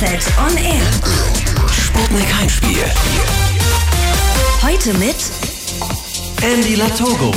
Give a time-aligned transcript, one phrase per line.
[0.00, 0.80] Set on Air.
[1.70, 2.84] Sputnik Heimspiel.
[4.62, 5.16] Heute mit
[6.42, 7.30] Andy Latogo.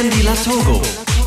[0.00, 1.19] Andy Lasogo.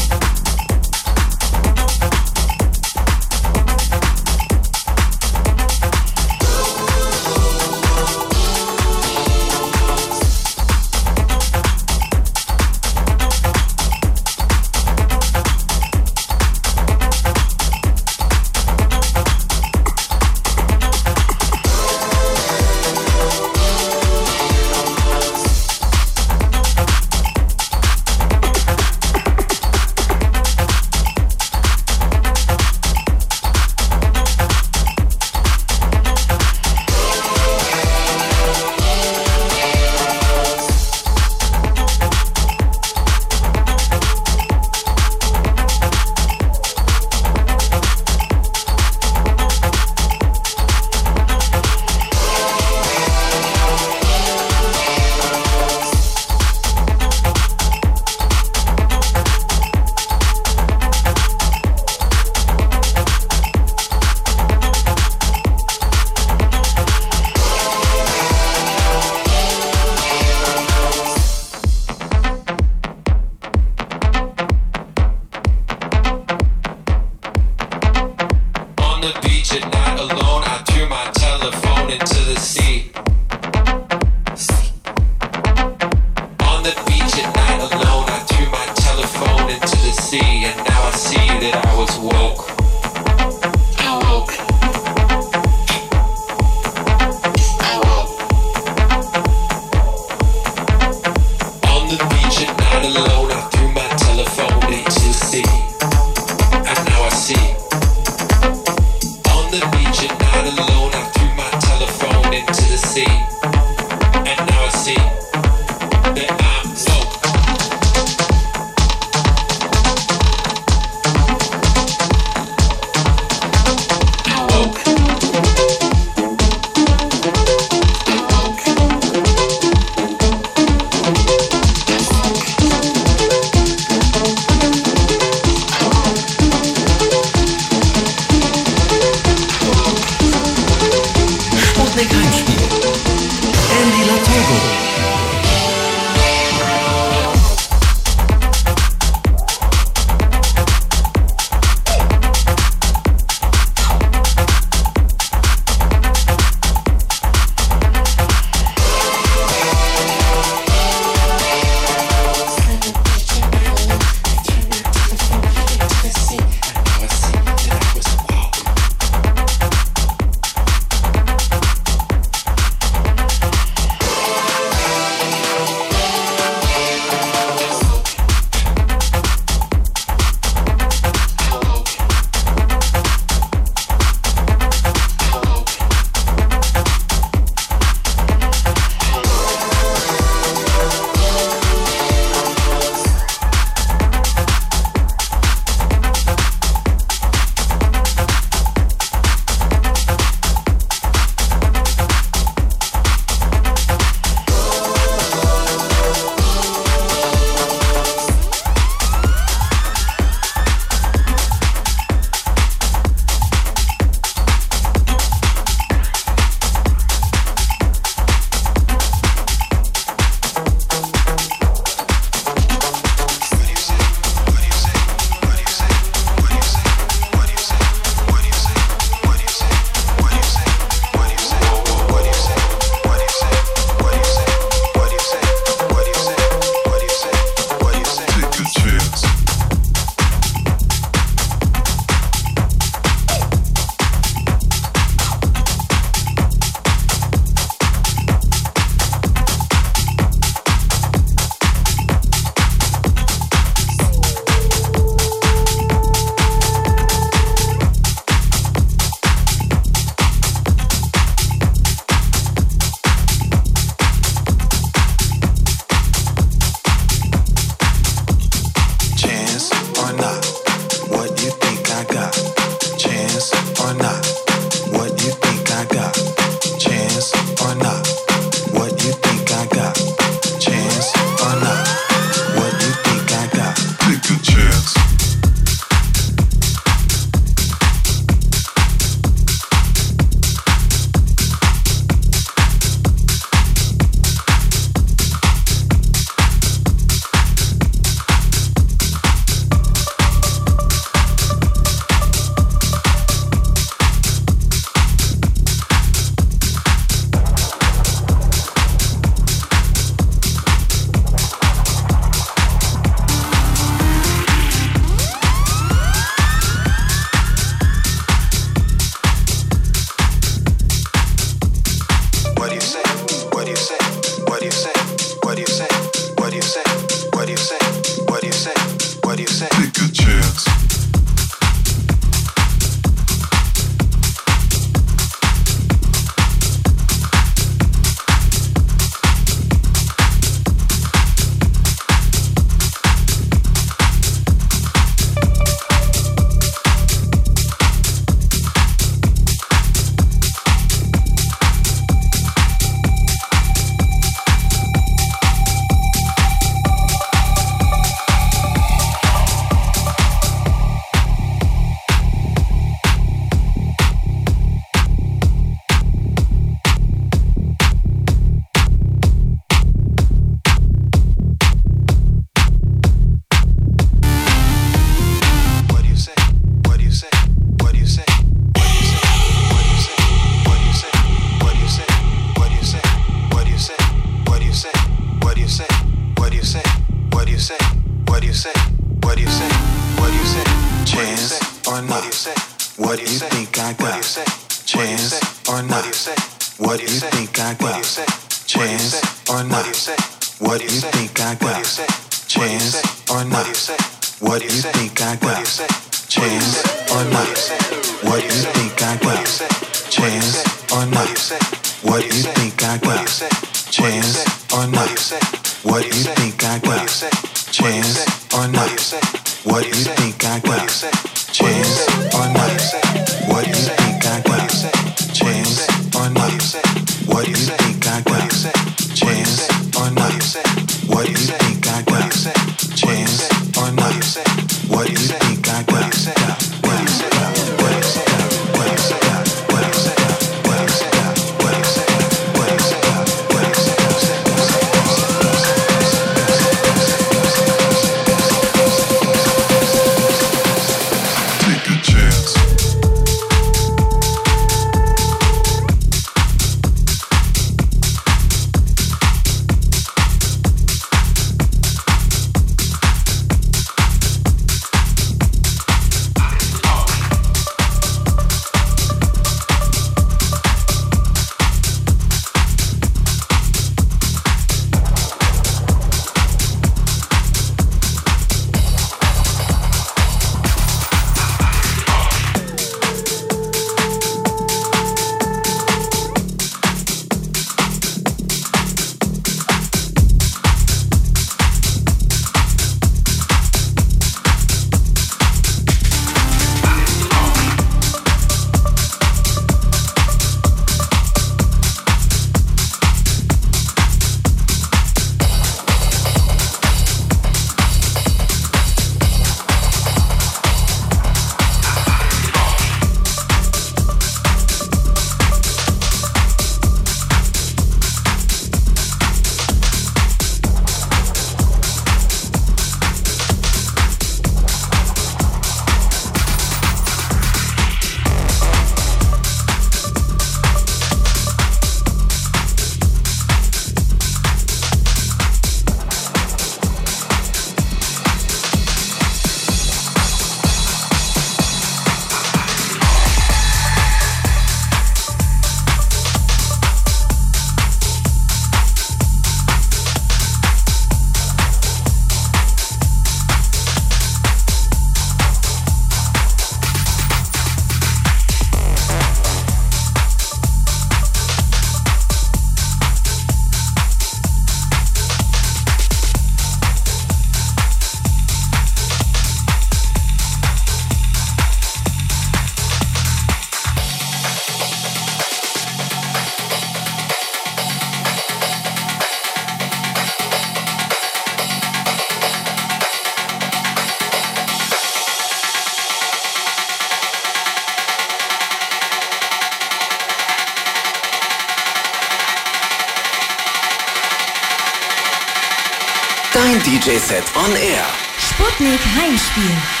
[597.01, 598.05] DJ-Set on Air.
[598.37, 600.00] Sputnik Heimspiel.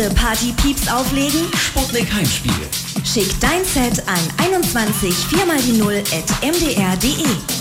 [0.00, 1.40] Tausende Partypieps auflegen?
[1.56, 2.52] Sputnik Heimspiel.
[3.04, 7.59] Schick dein Set an 21 4 mal die 0 at mdr.de.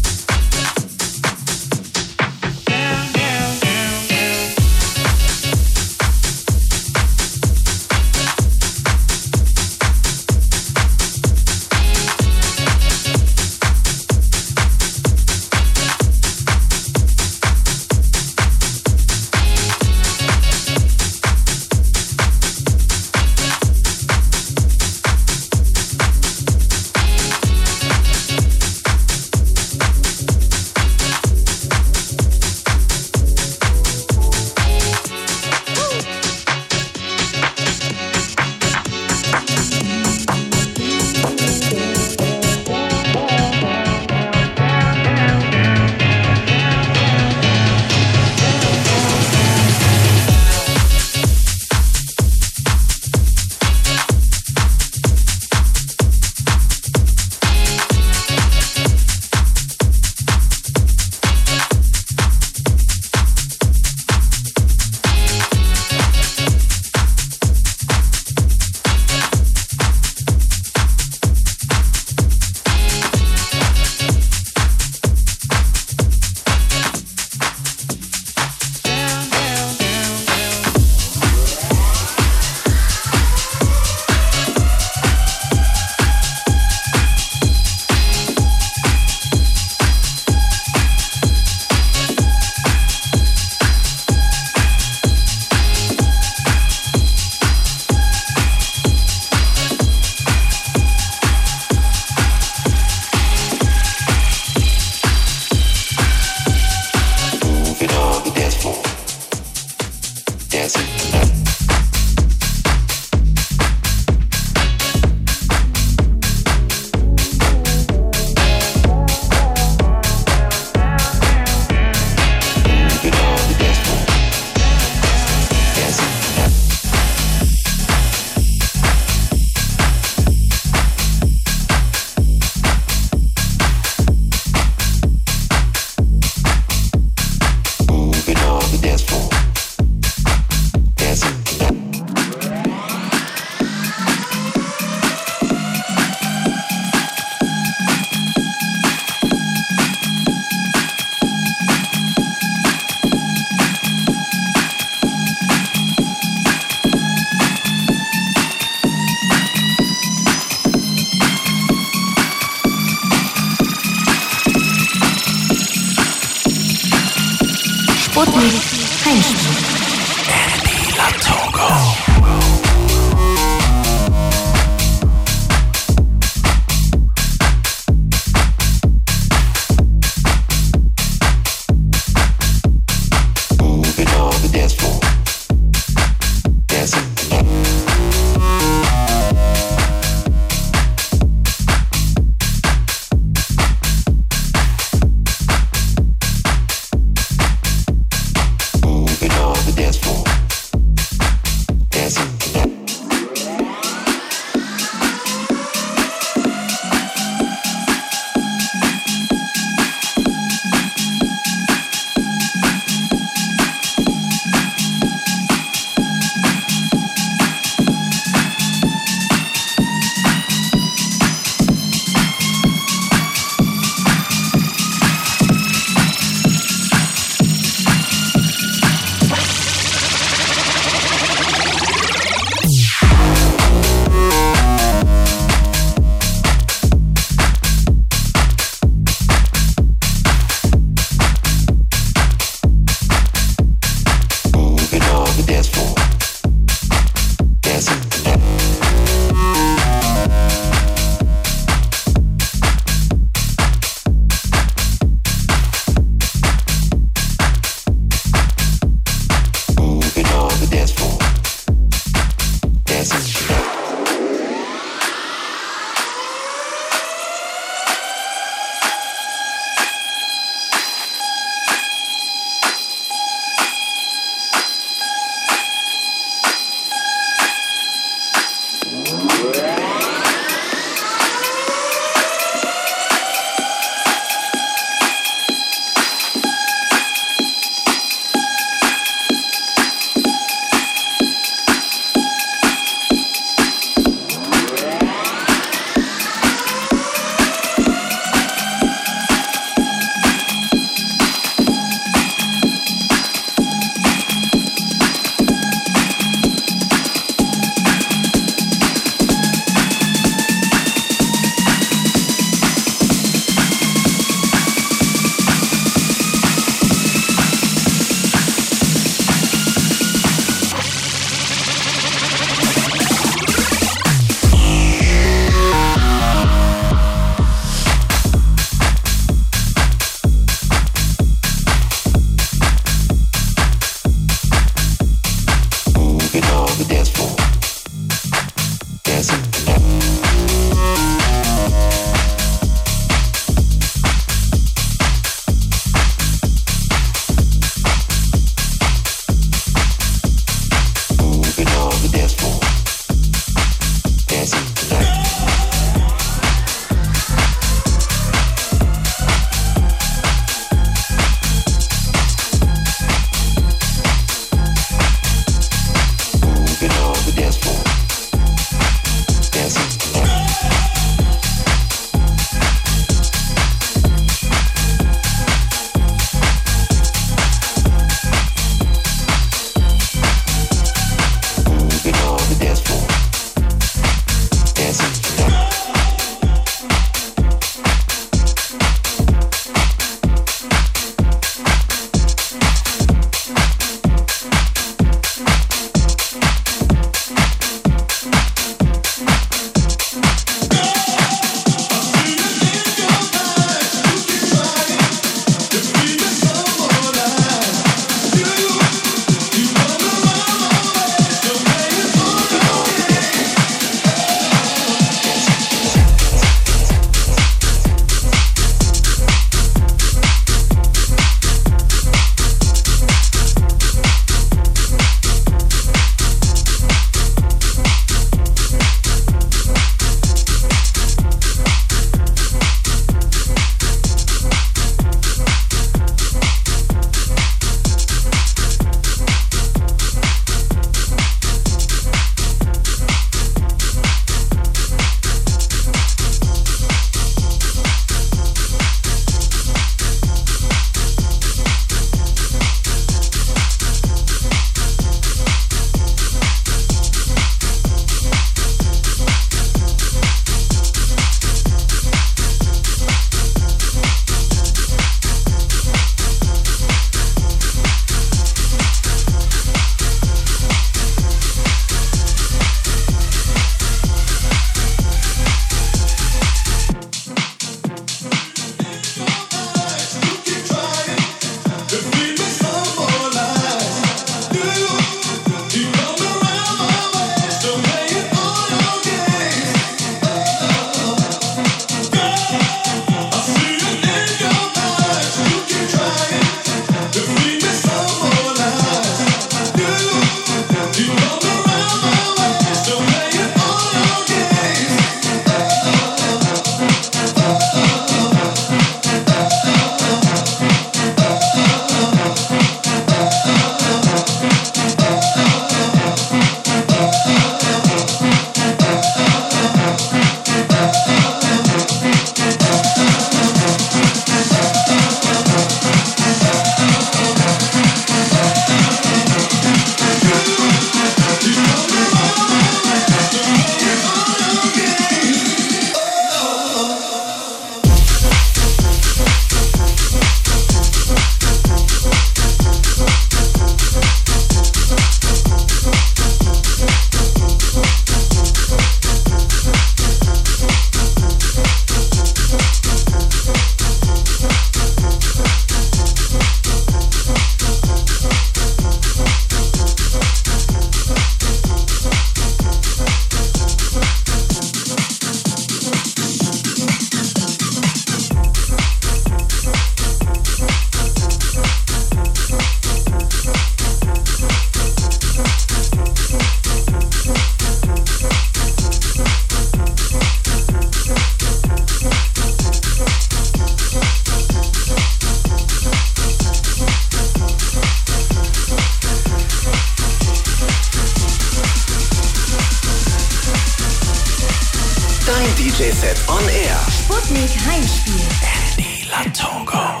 [596.01, 596.77] DJ-Set on Air.
[596.89, 598.25] Sputnik Heimspiel.
[598.41, 600.00] Andy Latogo.